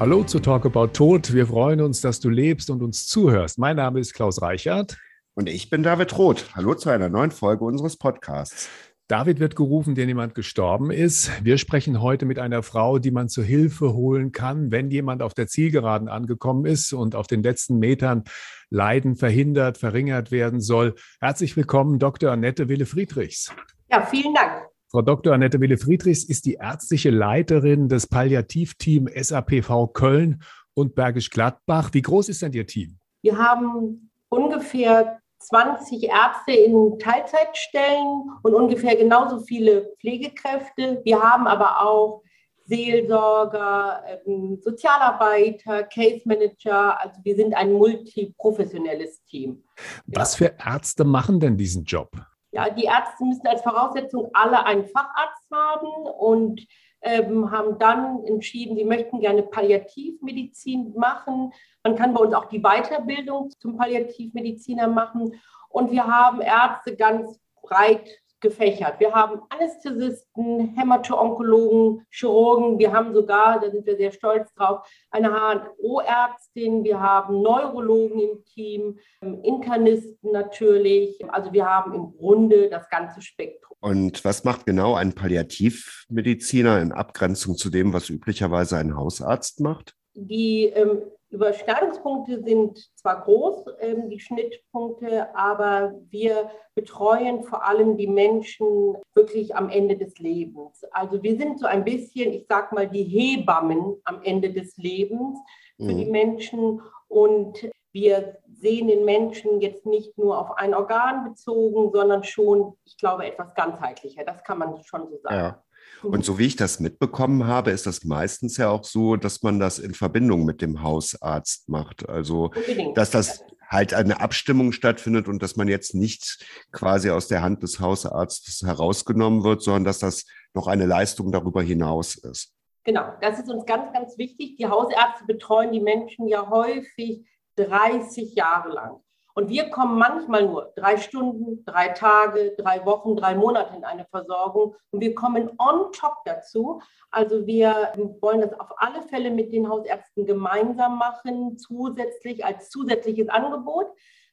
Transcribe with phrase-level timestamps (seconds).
[0.00, 1.34] Hallo zu Talk About Tod.
[1.34, 3.58] Wir freuen uns, dass du lebst und uns zuhörst.
[3.58, 4.96] Mein Name ist Klaus Reichert.
[5.34, 6.54] Und ich bin David Roth.
[6.54, 8.68] Hallo zu einer neuen Folge unseres Podcasts.
[9.08, 11.32] David wird gerufen, der jemand gestorben ist.
[11.44, 15.34] Wir sprechen heute mit einer Frau, die man zur Hilfe holen kann, wenn jemand auf
[15.34, 18.22] der Zielgeraden angekommen ist und auf den letzten Metern
[18.70, 20.94] Leiden verhindert, verringert werden soll.
[21.20, 22.30] Herzlich willkommen, Dr.
[22.30, 23.52] Annette Wille-Friedrichs.
[23.90, 24.68] Ja, vielen Dank.
[24.90, 25.34] Frau Dr.
[25.34, 30.42] Annette Wille-Friedrichs ist die ärztliche Leiterin des Palliativteam SAPV Köln
[30.72, 31.90] und Bergisch Gladbach.
[31.92, 32.98] Wie groß ist denn Ihr Team?
[33.20, 41.02] Wir haben ungefähr 20 Ärzte in Teilzeitstellen und ungefähr genauso viele Pflegekräfte.
[41.04, 42.22] Wir haben aber auch
[42.64, 46.98] Seelsorger, ähm, Sozialarbeiter, Case Manager.
[46.98, 49.64] Also wir sind ein multiprofessionelles Team.
[50.06, 52.10] Was für Ärzte machen denn diesen Job?
[52.50, 56.66] Ja, die Ärzte müssen als Voraussetzung alle einen Facharzt haben und
[57.02, 61.52] ähm, haben dann entschieden, sie möchten gerne Palliativmedizin machen.
[61.84, 65.38] Man kann bei uns auch die Weiterbildung zum Palliativmediziner machen.
[65.68, 68.08] Und wir haben Ärzte ganz breit
[68.40, 69.00] gefächert.
[69.00, 72.78] Wir haben Anästhesisten, Hämato-Onkologen, Chirurgen.
[72.78, 76.84] Wir haben sogar, da sind wir sehr stolz drauf, eine HNO-Ärztin.
[76.84, 81.18] Wir haben Neurologen im Team, ähm, Internisten natürlich.
[81.30, 83.76] Also wir haben im Grunde das ganze Spektrum.
[83.80, 89.94] Und was macht genau ein Palliativmediziner in Abgrenzung zu dem, was üblicherweise ein Hausarzt macht?
[90.14, 98.06] Die ähm, Überschneidungspunkte sind zwar groß, ähm, die Schnittpunkte, aber wir betreuen vor allem die
[98.06, 100.82] Menschen wirklich am Ende des Lebens.
[100.90, 105.38] Also wir sind so ein bisschen, ich sag mal, die Hebammen am Ende des Lebens
[105.76, 105.98] für mhm.
[105.98, 112.22] die Menschen und wir sehen den Menschen jetzt nicht nur auf ein Organ bezogen, sondern
[112.24, 114.24] schon, ich glaube, etwas ganzheitlicher.
[114.24, 115.36] Das kann man schon so sagen.
[115.36, 115.62] Ja.
[116.02, 119.58] Und so wie ich das mitbekommen habe, ist das meistens ja auch so, dass man
[119.58, 122.08] das in Verbindung mit dem Hausarzt macht.
[122.08, 122.50] Also,
[122.94, 127.62] dass das halt eine Abstimmung stattfindet und dass man jetzt nicht quasi aus der Hand
[127.62, 130.24] des Hausarztes herausgenommen wird, sondern dass das
[130.54, 132.54] noch eine Leistung darüber hinaus ist.
[132.84, 134.56] Genau, das ist uns ganz, ganz wichtig.
[134.56, 139.00] Die Hausärzte betreuen die Menschen ja häufig 30 Jahre lang.
[139.38, 144.04] Und wir kommen manchmal nur drei Stunden, drei Tage, drei Wochen, drei Monate in eine
[144.06, 144.74] Versorgung.
[144.90, 146.82] Und wir kommen on top dazu.
[147.12, 153.28] Also wir wollen das auf alle Fälle mit den Hausärzten gemeinsam machen, zusätzlich als zusätzliches
[153.28, 153.86] Angebot.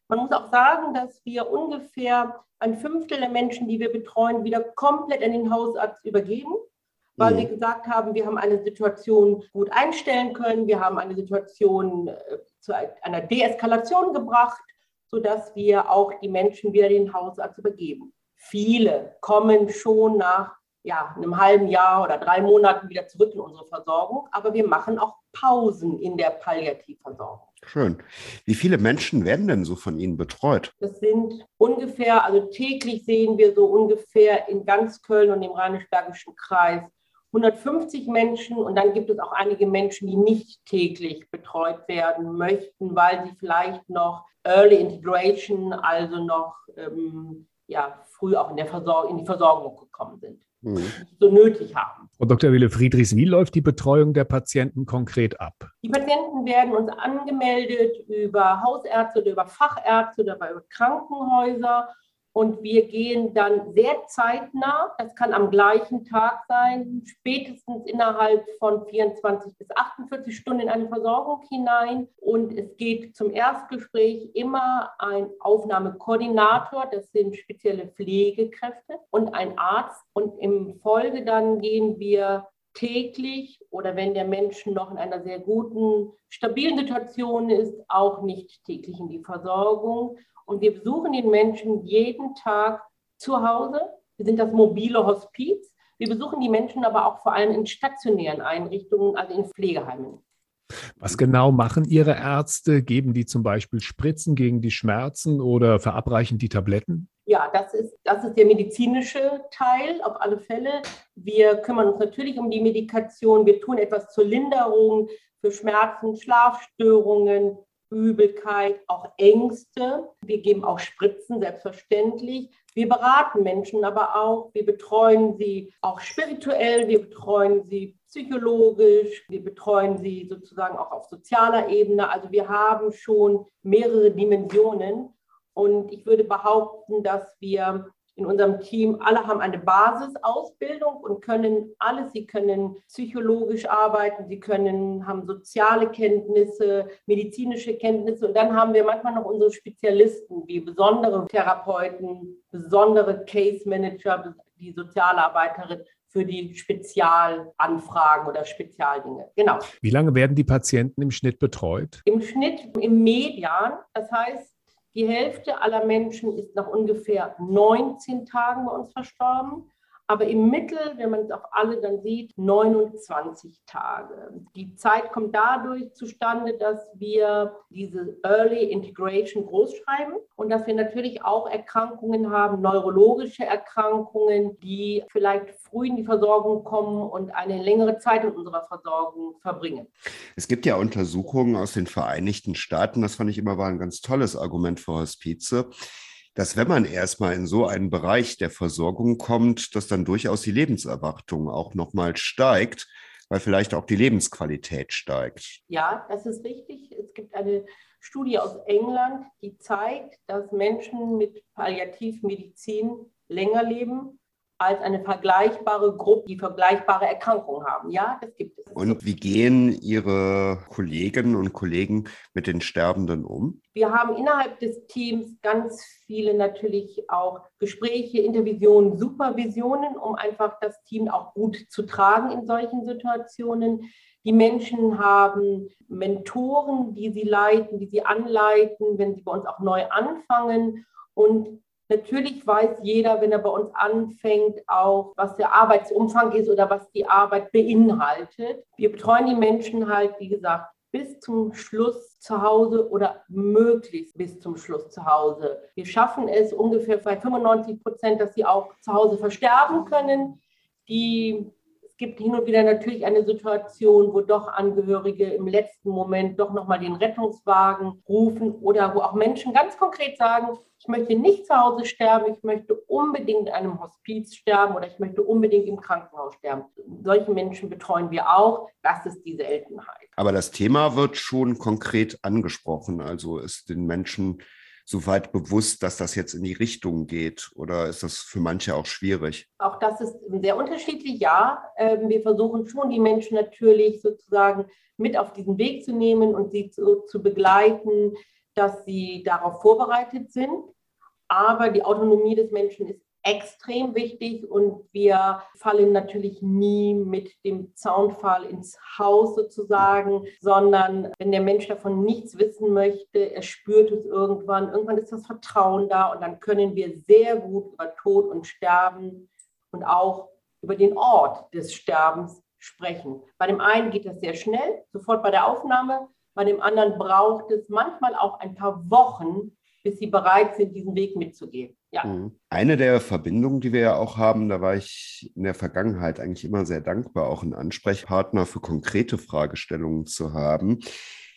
[0.07, 4.61] Man muss auch sagen, dass wir ungefähr ein Fünftel der Menschen, die wir betreuen, wieder
[4.61, 6.55] komplett an den Hausarzt übergeben
[7.17, 7.37] weil mhm.
[7.37, 12.17] wir gesagt haben, wir haben eine Situation gut einstellen können, wir haben eine Situation äh,
[12.59, 14.61] zu einer Deeskalation gebracht
[15.07, 18.13] sodass wir auch die Menschen wieder den Hausarzt übergeben.
[18.35, 23.65] Viele kommen schon nach ja, einem halben Jahr oder drei Monaten wieder zurück in unsere
[23.65, 27.47] Versorgung, aber wir machen auch Pausen in der Palliativversorgung.
[27.65, 27.97] Schön.
[28.45, 30.71] Wie viele Menschen werden denn so von Ihnen betreut?
[30.79, 36.35] Das sind ungefähr, also täglich sehen wir so ungefähr in ganz Köln und im Rheinisch-Bergischen
[36.35, 36.83] Kreis
[37.35, 42.95] 150 Menschen und dann gibt es auch einige Menschen, die nicht täglich betreut werden möchten,
[42.95, 49.09] weil sie vielleicht noch Early Integration, also noch ähm, ja, früh auch in, der Versor
[49.09, 50.85] in die Versorgung gekommen sind, mhm.
[51.19, 52.09] so nötig haben.
[52.17, 52.51] Frau Dr.
[52.51, 55.55] Wille Friedrichs, wie läuft die Betreuung der Patienten konkret ab?
[55.83, 61.89] Die Patienten werden uns angemeldet über Hausärzte oder über Fachärzte oder über Krankenhäuser
[62.35, 68.85] und wir gehen dann sehr zeitnah, das kann am gleichen Tag sein, spätestens innerhalb von
[68.87, 72.09] 24 bis 48 Stunden in eine Versorgung hinein.
[72.17, 80.03] Und es geht zum Erstgespräch immer ein Aufnahmekoordinator, das sind spezielle Pflegekräfte und ein Arzt.
[80.11, 85.39] Und im Folge dann gehen wir täglich oder wenn der Mensch noch in einer sehr
[85.39, 91.85] guten, stabilen Situation ist, auch nicht täglich in die Versorgung und wir besuchen den Menschen
[91.85, 92.81] jeden Tag
[93.17, 93.81] zu Hause.
[94.17, 95.71] Wir sind das mobile Hospiz.
[95.97, 100.19] Wir besuchen die Menschen aber auch vor allem in stationären Einrichtungen, also in Pflegeheimen.
[100.97, 102.81] Was genau machen Ihre Ärzte?
[102.81, 107.09] Geben die zum Beispiel Spritzen gegen die Schmerzen oder verabreichen die Tabletten?
[107.25, 110.81] Ja, das ist, das ist der medizinische Teil auf alle Fälle.
[111.15, 113.45] Wir kümmern uns natürlich um die Medikation.
[113.45, 115.09] Wir tun etwas zur Linderung
[115.41, 117.57] für Schmerzen, Schlafstörungen,
[117.95, 120.09] Übelkeit, auch Ängste.
[120.21, 122.49] Wir geben auch Spritzen, selbstverständlich.
[122.73, 124.53] Wir beraten Menschen aber auch.
[124.53, 131.05] Wir betreuen sie auch spirituell, wir betreuen sie psychologisch, wir betreuen sie sozusagen auch auf
[131.05, 132.11] sozialer Ebene.
[132.11, 135.09] Also wir haben schon mehrere Dimensionen.
[135.53, 141.71] Und ich würde behaupten, dass wir in unserem Team, alle haben eine Basisausbildung und können
[141.79, 142.13] alles.
[142.13, 148.27] Sie können psychologisch arbeiten, sie können, haben soziale Kenntnisse, medizinische Kenntnisse.
[148.27, 154.71] Und dann haben wir manchmal noch unsere Spezialisten, wie besondere Therapeuten, besondere Case Manager, die
[154.71, 159.29] Sozialarbeiterin für die Spezialanfragen oder Spezialdinge.
[159.35, 159.59] Genau.
[159.81, 162.01] Wie lange werden die Patienten im Schnitt betreut?
[162.05, 163.73] Im Schnitt im Median.
[163.93, 164.54] Das heißt,
[164.95, 169.69] die Hälfte aller Menschen ist nach ungefähr 19 Tagen bei uns verstorben.
[170.07, 174.33] Aber im Mittel, wenn man es auf alle dann sieht, 29 Tage.
[174.55, 181.23] Die Zeit kommt dadurch zustande, dass wir diese Early Integration großschreiben und dass wir natürlich
[181.23, 187.97] auch Erkrankungen haben, neurologische Erkrankungen, die vielleicht früh in die Versorgung kommen und eine längere
[187.97, 189.87] Zeit in unserer Versorgung verbringen.
[190.35, 194.01] Es gibt ja Untersuchungen aus den Vereinigten Staaten, das fand ich immer war ein ganz
[194.01, 195.69] tolles Argument für Hospize
[196.35, 200.51] dass wenn man erstmal in so einen Bereich der Versorgung kommt, dass dann durchaus die
[200.51, 202.87] Lebenserwartung auch nochmal steigt,
[203.29, 205.61] weil vielleicht auch die Lebensqualität steigt.
[205.67, 206.91] Ja, das ist richtig.
[206.91, 207.65] Es gibt eine
[207.99, 214.19] Studie aus England, die zeigt, dass Menschen mit Palliativmedizin länger leben
[214.57, 217.89] als eine vergleichbare Gruppe, die vergleichbare Erkrankungen haben.
[217.89, 218.71] Ja, das gibt es.
[218.71, 223.61] Und wie gehen Ihre Kolleginnen und Kollegen mit den Sterbenden um?
[223.73, 230.81] Wir haben innerhalb des Teams ganz viele natürlich auch Gespräche, Intervisionen, Supervisionen, um einfach das
[230.83, 233.89] Team auch gut zu tragen in solchen Situationen.
[234.23, 239.59] Die Menschen haben Mentoren, die sie leiten, die sie anleiten, wenn sie bei uns auch
[239.59, 240.85] neu anfangen.
[241.13, 246.69] Und Natürlich weiß jeder, wenn er bei uns anfängt, auch, was der Arbeitsumfang ist oder
[246.69, 248.65] was die Arbeit beinhaltet.
[248.77, 254.39] Wir betreuen die Menschen halt, wie gesagt, bis zum Schluss zu Hause oder möglichst bis
[254.39, 255.61] zum Schluss zu Hause.
[255.75, 260.41] Wir schaffen es ungefähr bei 95 Prozent, dass sie auch zu Hause versterben können.
[260.87, 261.51] Die
[261.95, 266.51] es gibt hin und wieder natürlich eine Situation, wo doch Angehörige im letzten Moment doch
[266.51, 271.55] nochmal den Rettungswagen rufen oder wo auch Menschen ganz konkret sagen, ich möchte nicht zu
[271.55, 276.33] Hause sterben, ich möchte unbedingt in einem Hospiz sterben oder ich möchte unbedingt im Krankenhaus
[276.35, 276.65] sterben.
[277.01, 278.67] Solche Menschen betreuen wir auch.
[278.83, 280.09] Das ist die Seltenheit.
[280.17, 282.99] Aber das Thema wird schon konkret angesprochen.
[282.99, 284.41] Also ist den Menschen
[284.85, 287.51] soweit bewusst, dass das jetzt in die Richtung geht?
[287.55, 289.49] Oder ist das für manche auch schwierig?
[289.57, 291.63] Auch das ist sehr unterschiedlich, ja.
[291.75, 294.65] Ähm, wir versuchen schon, die Menschen natürlich sozusagen
[294.97, 298.13] mit auf diesen Weg zu nehmen und sie zu, zu begleiten,
[298.53, 300.63] dass sie darauf vorbereitet sind.
[301.27, 307.75] Aber die Autonomie des Menschen ist extrem wichtig und wir fallen natürlich nie mit dem
[307.75, 314.05] Zaunfall ins Haus sozusagen, sondern wenn der Mensch davon nichts wissen möchte, er spürt es
[314.05, 318.45] irgendwann, irgendwann ist das Vertrauen da und dann können wir sehr gut über Tod und
[318.45, 319.27] Sterben
[319.71, 320.29] und auch
[320.61, 323.23] über den Ort des Sterbens sprechen.
[323.39, 327.49] Bei dem einen geht das sehr schnell, sofort bei der Aufnahme, bei dem anderen braucht
[327.49, 331.75] es manchmal auch ein paar Wochen, bis sie bereit sind, diesen Weg mitzugehen.
[331.95, 332.03] Ja.
[332.03, 332.37] Mhm.
[332.49, 336.43] Eine der Verbindungen, die wir ja auch haben, da war ich in der Vergangenheit eigentlich
[336.43, 340.79] immer sehr dankbar, auch einen Ansprechpartner für konkrete Fragestellungen zu haben.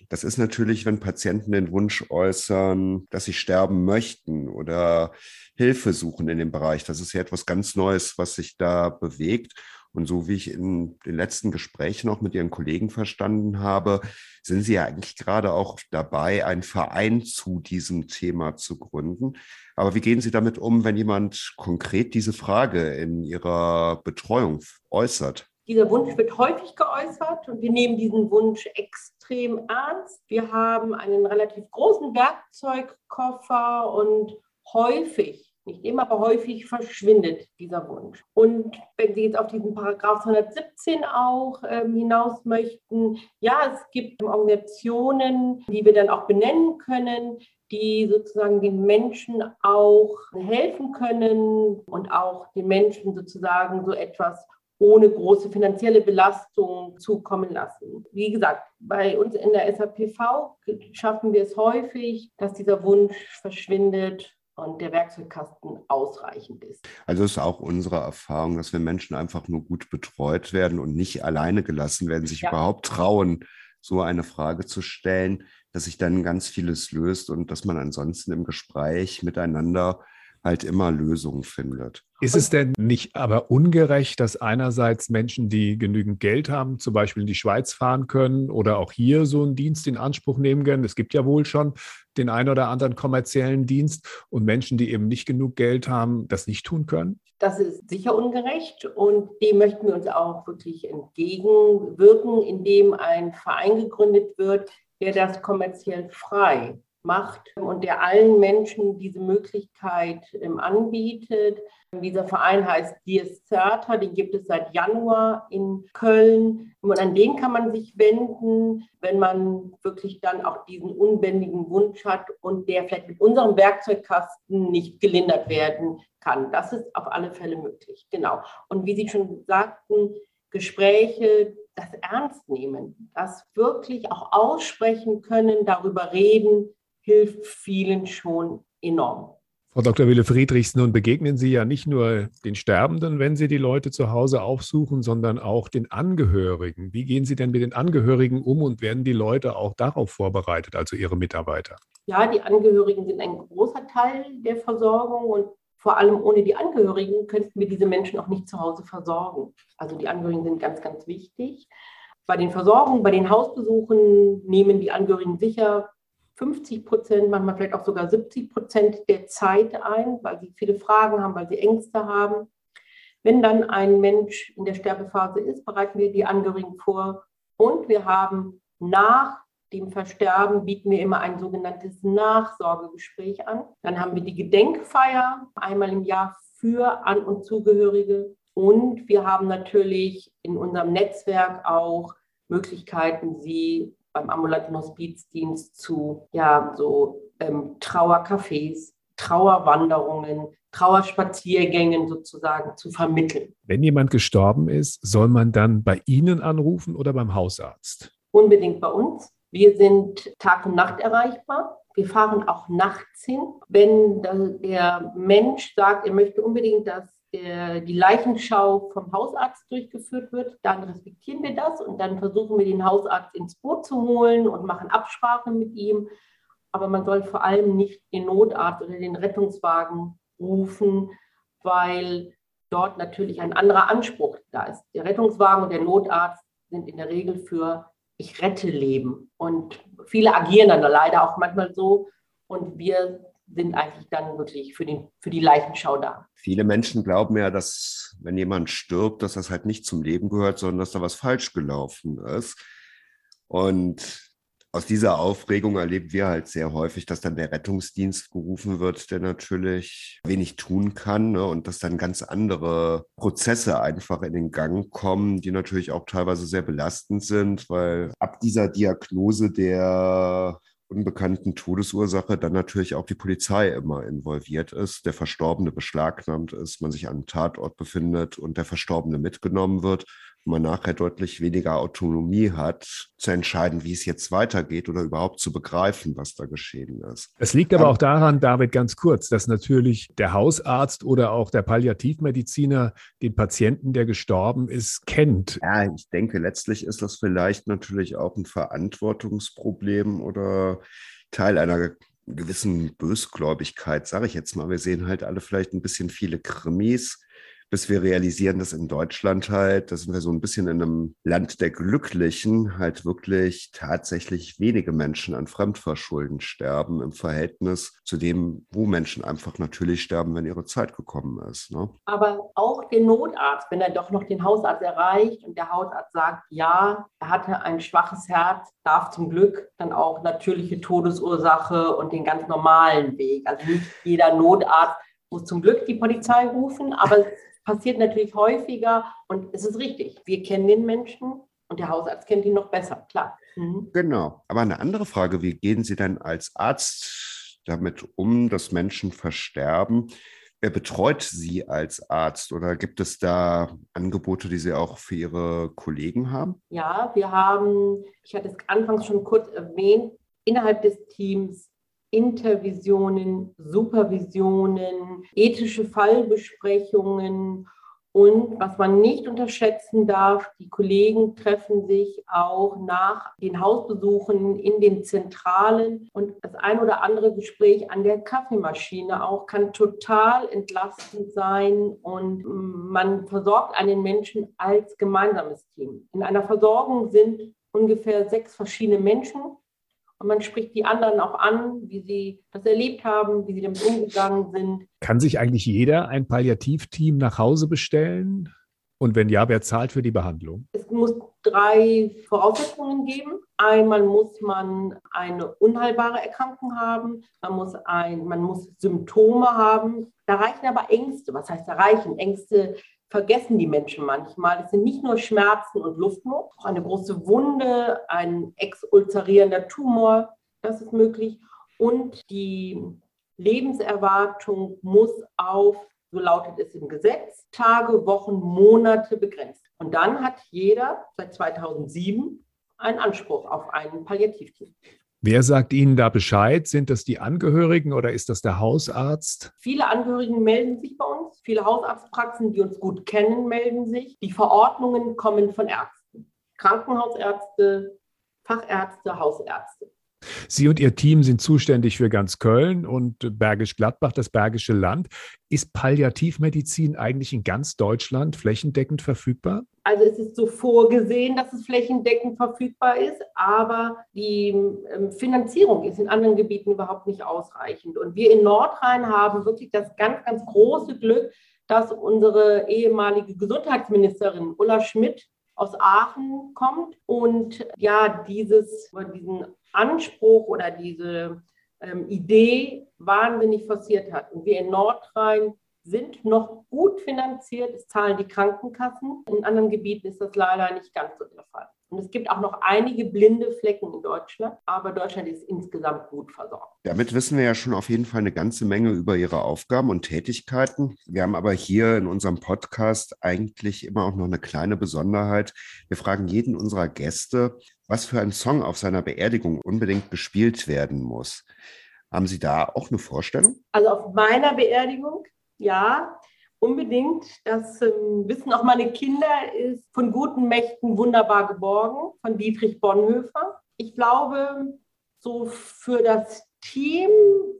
[0.08, 5.12] Das ist natürlich, wenn Patienten den Wunsch äußern, dass sie sterben möchten oder
[5.56, 6.82] Hilfe suchen in dem Bereich.
[6.82, 9.52] Das ist ja etwas ganz Neues, was sich da bewegt.
[9.92, 14.00] Und so wie ich in den letzten Gesprächen auch mit Ihren Kollegen verstanden habe,
[14.42, 19.34] sind Sie ja eigentlich gerade auch dabei, einen Verein zu diesem Thema zu gründen.
[19.78, 24.58] Aber wie gehen Sie damit um, wenn jemand konkret diese Frage in Ihrer Betreuung
[24.90, 25.46] äußert?
[25.68, 30.20] Dieser Wunsch wird häufig geäußert und wir nehmen diesen Wunsch extrem ernst.
[30.26, 34.36] Wir haben einen relativ großen Werkzeugkoffer und
[34.72, 38.24] häufig nicht immer, aber häufig verschwindet dieser Wunsch.
[38.34, 44.22] Und wenn Sie jetzt auf diesen Paragraph 117 auch ähm, hinaus möchten, ja, es gibt
[44.22, 47.38] Organisationen, die wir dann auch benennen können,
[47.70, 54.46] die sozusagen den Menschen auch helfen können und auch den Menschen sozusagen so etwas
[54.78, 58.06] ohne große finanzielle Belastung zukommen lassen.
[58.12, 60.56] Wie gesagt, bei uns in der SAPV
[60.92, 66.86] schaffen wir es häufig, dass dieser Wunsch verschwindet und der Werkzeugkasten ausreichend ist.
[67.06, 71.24] Also ist auch unsere Erfahrung, dass wenn Menschen einfach nur gut betreut werden und nicht
[71.24, 72.50] alleine gelassen werden, sich ja.
[72.50, 73.44] überhaupt trauen,
[73.80, 75.44] so eine Frage zu stellen,
[75.78, 80.00] dass sich dann ganz vieles löst und dass man ansonsten im Gespräch miteinander
[80.42, 82.02] halt immer Lösungen findet.
[82.20, 87.20] Ist es denn nicht aber ungerecht, dass einerseits Menschen, die genügend Geld haben, zum Beispiel
[87.20, 90.82] in die Schweiz fahren können oder auch hier so einen Dienst in Anspruch nehmen können,
[90.82, 91.74] es gibt ja wohl schon
[92.16, 96.48] den einen oder anderen kommerziellen Dienst und Menschen, die eben nicht genug Geld haben, das
[96.48, 97.20] nicht tun können?
[97.38, 103.76] Das ist sicher ungerecht und dem möchten wir uns auch wirklich entgegenwirken, indem ein Verein
[103.76, 104.68] gegründet wird,
[105.00, 111.58] der das kommerziell frei macht und der allen Menschen diese Möglichkeit ähm, anbietet.
[111.92, 116.74] Dieser Verein heißt Dies Certa, den gibt es seit Januar in Köln.
[116.82, 122.04] Und an den kann man sich wenden, wenn man wirklich dann auch diesen unbändigen Wunsch
[122.04, 126.52] hat und der vielleicht mit unserem Werkzeugkasten nicht gelindert werden kann.
[126.52, 128.06] Das ist auf alle Fälle möglich.
[128.10, 128.42] Genau.
[128.68, 130.14] Und wie Sie schon sagten,
[130.50, 139.34] Gespräche, das ernst nehmen, das wirklich auch aussprechen können, darüber reden, hilft vielen schon enorm.
[139.70, 140.08] Frau Dr.
[140.08, 144.10] Wille Friedrichs, nun begegnen Sie ja nicht nur den Sterbenden, wenn Sie die Leute zu
[144.10, 146.92] Hause aufsuchen, sondern auch den Angehörigen.
[146.92, 150.74] Wie gehen Sie denn mit den Angehörigen um und werden die Leute auch darauf vorbereitet,
[150.74, 151.76] also Ihre Mitarbeiter?
[152.06, 157.28] Ja, die Angehörigen sind ein großer Teil der Versorgung und vor allem ohne die Angehörigen
[157.28, 159.54] könnten wir diese Menschen auch nicht zu Hause versorgen.
[159.76, 161.68] Also die Angehörigen sind ganz, ganz wichtig.
[162.26, 165.88] Bei den Versorgungen, bei den Hausbesuchen nehmen die Angehörigen sicher
[166.34, 171.22] 50 Prozent, manchmal vielleicht auch sogar 70 Prozent der Zeit ein, weil sie viele Fragen
[171.22, 172.48] haben, weil sie Ängste haben.
[173.22, 177.24] Wenn dann ein Mensch in der Sterbephase ist, bereiten wir die Angehörigen vor
[177.56, 183.64] und wir haben nach dem Versterben bieten wir immer ein sogenanntes Nachsorgegespräch an.
[183.82, 188.34] Dann haben wir die Gedenkfeier einmal im Jahr für An- und Zugehörige.
[188.54, 192.14] Und wir haben natürlich in unserem Netzwerk auch
[192.48, 203.54] Möglichkeiten, sie beim ambulanten Hospizdienst zu ja, so ähm, Trauercafés, Trauerwanderungen, Trauerspaziergängen sozusagen zu vermitteln.
[203.62, 208.12] Wenn jemand gestorben ist, soll man dann bei Ihnen anrufen oder beim Hausarzt?
[208.30, 209.32] Unbedingt bei uns.
[209.50, 211.80] Wir sind Tag und Nacht erreichbar.
[211.94, 213.54] Wir fahren auch nachts hin.
[213.68, 220.58] Wenn der Mensch sagt, er möchte unbedingt, dass der, die Leichenschau vom Hausarzt durchgeführt wird,
[220.62, 224.64] dann respektieren wir das und dann versuchen wir den Hausarzt ins Boot zu holen und
[224.64, 226.08] machen Absprachen mit ihm.
[226.72, 231.10] Aber man soll vor allem nicht den Notarzt oder den Rettungswagen rufen,
[231.62, 232.34] weil
[232.70, 234.84] dort natürlich ein anderer Anspruch da ist.
[234.94, 239.30] Der Rettungswagen und der Notarzt sind in der Regel für ich rette Leben.
[239.38, 242.10] Und viele agieren dann leider auch manchmal so.
[242.46, 246.26] Und wir sind eigentlich dann wirklich für, den, für die Leichenschau da.
[246.34, 250.58] Viele Menschen glauben ja, dass wenn jemand stirbt, dass das halt nicht zum Leben gehört,
[250.58, 252.58] sondern dass da was falsch gelaufen ist.
[253.46, 254.27] Und
[254.72, 259.18] aus dieser Aufregung erleben wir halt sehr häufig, dass dann der Rettungsdienst gerufen wird, der
[259.18, 261.44] natürlich wenig tun kann ne?
[261.44, 266.46] und dass dann ganz andere Prozesse einfach in den Gang kommen, die natürlich auch teilweise
[266.46, 273.68] sehr belastend sind, weil ab dieser Diagnose der unbekannten Todesursache dann natürlich auch die Polizei
[273.68, 278.64] immer involviert ist, der Verstorbene beschlagnahmt ist, man sich an einem Tatort befindet und der
[278.64, 280.04] Verstorbene mitgenommen wird
[280.48, 285.52] man nachher deutlich weniger Autonomie hat, zu entscheiden, wie es jetzt weitergeht oder überhaupt zu
[285.52, 287.32] begreifen, was da geschehen ist.
[287.38, 291.62] Es liegt aber auch daran, David, ganz kurz, dass natürlich der Hausarzt oder auch der
[291.62, 295.58] Palliativmediziner den Patienten, der gestorben ist, kennt.
[295.62, 300.80] Ja, ich denke, letztlich ist das vielleicht natürlich auch ein Verantwortungsproblem oder
[301.30, 301.90] Teil einer
[302.26, 304.68] gewissen Bösgläubigkeit, sage ich jetzt mal.
[304.68, 307.20] Wir sehen halt alle vielleicht ein bisschen viele Krimis
[307.70, 311.14] bis wir realisieren, dass in Deutschland halt, da sind wir so ein bisschen in einem
[311.24, 318.66] Land der Glücklichen, halt wirklich tatsächlich wenige Menschen an Fremdverschulden sterben im Verhältnis zu dem,
[318.70, 321.70] wo Menschen einfach natürlich sterben, wenn ihre Zeit gekommen ist.
[321.70, 321.90] Ne?
[322.06, 326.44] Aber auch der Notarzt, wenn er doch noch den Hausarzt erreicht und der Hausarzt sagt,
[326.50, 332.24] ja, er hatte ein schwaches Herz, darf zum Glück dann auch natürliche Todesursache und den
[332.24, 333.46] ganz normalen Weg.
[333.46, 334.96] Also nicht jeder Notarzt
[335.30, 337.26] muss zum Glück die Polizei rufen, aber
[337.68, 340.22] passiert natürlich häufiger und es ist richtig.
[340.24, 343.38] Wir kennen den Menschen und der Hausarzt kennt ihn noch besser, klar.
[343.56, 343.90] Mhm.
[343.92, 344.42] Genau.
[344.48, 350.06] Aber eine andere Frage, wie gehen Sie denn als Arzt damit um, dass Menschen versterben?
[350.62, 355.70] Wer betreut Sie als Arzt oder gibt es da Angebote, die Sie auch für Ihre
[355.74, 356.62] Kollegen haben?
[356.70, 360.14] Ja, wir haben, ich hatte es anfangs schon kurz erwähnt,
[360.46, 361.68] innerhalb des Teams
[362.10, 367.68] Intervisionen, Supervisionen, ethische Fallbesprechungen.
[368.12, 374.80] Und was man nicht unterschätzen darf, die Kollegen treffen sich auch nach den Hausbesuchen in
[374.80, 376.08] den Zentralen.
[376.12, 381.96] Und das ein oder andere Gespräch an der Kaffeemaschine auch kann total entlastend sein.
[382.02, 386.08] Und man versorgt einen Menschen als gemeinsames Team.
[386.12, 389.42] In einer Versorgung sind ungefähr sechs verschiedene Menschen
[390.20, 393.84] Und man spricht die anderen auch an, wie sie das erlebt haben, wie sie damit
[393.84, 394.88] umgegangen sind.
[395.00, 398.52] Kann sich eigentlich jeder ein Palliativteam nach Hause bestellen?
[399.00, 400.66] Und wenn ja, wer zahlt für die Behandlung?
[400.72, 403.38] Es muss drei Voraussetzungen geben.
[403.56, 410.12] Einmal muss man eine unheilbare Erkrankung haben, man muss, ein, man muss Symptome haben.
[410.26, 411.32] Da reichen aber Ängste.
[411.32, 412.18] Was heißt da reichen?
[412.18, 412.76] Ängste
[413.10, 414.62] vergessen die Menschen manchmal.
[414.64, 420.82] Es sind nicht nur Schmerzen und Luftnot, auch eine große Wunde, ein exulzerierender Tumor, das
[420.82, 421.38] ist möglich.
[421.78, 422.82] Und die
[423.36, 425.76] Lebenserwartung muss auf
[426.10, 429.64] so lautet es im Gesetz, Tage, Wochen, Monate begrenzt.
[429.78, 432.44] Und dann hat jeder seit 2007
[432.78, 434.74] einen Anspruch auf einen Palliativteam.
[435.20, 436.68] Wer sagt Ihnen da Bescheid?
[436.68, 439.52] Sind das die Angehörigen oder ist das der Hausarzt?
[439.58, 441.40] Viele Angehörigen melden sich bei uns.
[441.42, 444.16] Viele Hausarztpraxen, die uns gut kennen, melden sich.
[444.20, 446.32] Die Verordnungen kommen von Ärzten.
[446.56, 447.98] Krankenhausärzte,
[448.44, 449.90] Fachärzte, Hausärzte.
[450.48, 455.08] Sie und Ihr Team sind zuständig für ganz Köln und Bergisch Gladbach, das Bergische Land.
[455.50, 459.62] Ist Palliativmedizin eigentlich in ganz Deutschland flächendeckend verfügbar?
[459.84, 465.98] Also es ist so vorgesehen, dass es flächendeckend verfügbar ist, aber die ähm, Finanzierung ist
[465.98, 467.96] in anderen Gebieten überhaupt nicht ausreichend.
[467.96, 471.32] Und wir in Nordrhein haben wirklich das ganz, ganz große Glück,
[471.68, 475.26] dass unsere ehemalige Gesundheitsministerin Ulla Schmidt
[475.58, 481.42] aus Aachen kommt und ja, dieses, diesen Anspruch oder diese
[481.80, 484.32] ähm, Idee wahnsinnig forciert hat.
[484.32, 485.54] Und wir in Nordrhein
[485.88, 489.24] sind noch gut finanziert, es zahlen die Krankenkassen.
[489.28, 491.68] In anderen Gebieten ist das leider nicht ganz so der Fall.
[491.90, 496.30] Und es gibt auch noch einige blinde Flecken in Deutschland, aber Deutschland ist insgesamt gut
[496.32, 496.74] versorgt.
[496.82, 500.02] Damit wissen wir ja schon auf jeden Fall eine ganze Menge über Ihre Aufgaben und
[500.02, 500.96] Tätigkeiten.
[501.06, 505.54] Wir haben aber hier in unserem Podcast eigentlich immer auch noch eine kleine Besonderheit.
[505.88, 511.02] Wir fragen jeden unserer Gäste, was für ein Song auf seiner Beerdigung unbedingt gespielt werden
[511.02, 511.46] muss.
[512.12, 513.64] Haben Sie da auch eine Vorstellung?
[513.72, 515.24] Also auf meiner Beerdigung,
[515.58, 516.18] ja.
[516.60, 517.24] Unbedingt.
[517.44, 523.60] Das ähm, wissen auch meine Kinder, ist von guten Mächten wunderbar geborgen, von Dietrich Bonhoeffer.
[523.76, 524.76] Ich glaube,
[525.20, 527.10] so für das Team,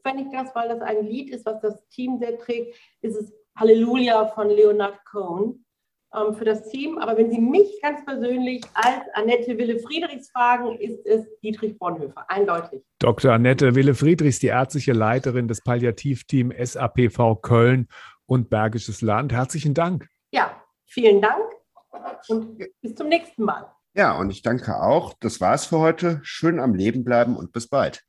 [0.03, 3.33] wenn ich das, weil das ein Lied ist, was das Team sehr trägt, ist es
[3.57, 5.65] Halleluja von Leonard Cohen
[6.15, 6.99] ähm, für das Team.
[6.99, 12.83] Aber wenn Sie mich ganz persönlich als Annette Wille-Friedrichs fragen, ist es Dietrich Bonhoeffer, eindeutig.
[12.99, 13.33] Dr.
[13.33, 17.89] Annette Wille-Friedrichs, die ärztliche Leiterin des Palliativteams SAPV Köln
[18.27, 19.33] und Bergisches Land.
[19.33, 20.09] Herzlichen Dank.
[20.31, 21.43] Ja, vielen Dank
[22.29, 23.67] und bis zum nächsten Mal.
[23.95, 25.15] Ja, und ich danke auch.
[25.21, 26.21] Das war's für heute.
[26.23, 28.05] Schön am Leben bleiben und bis bald.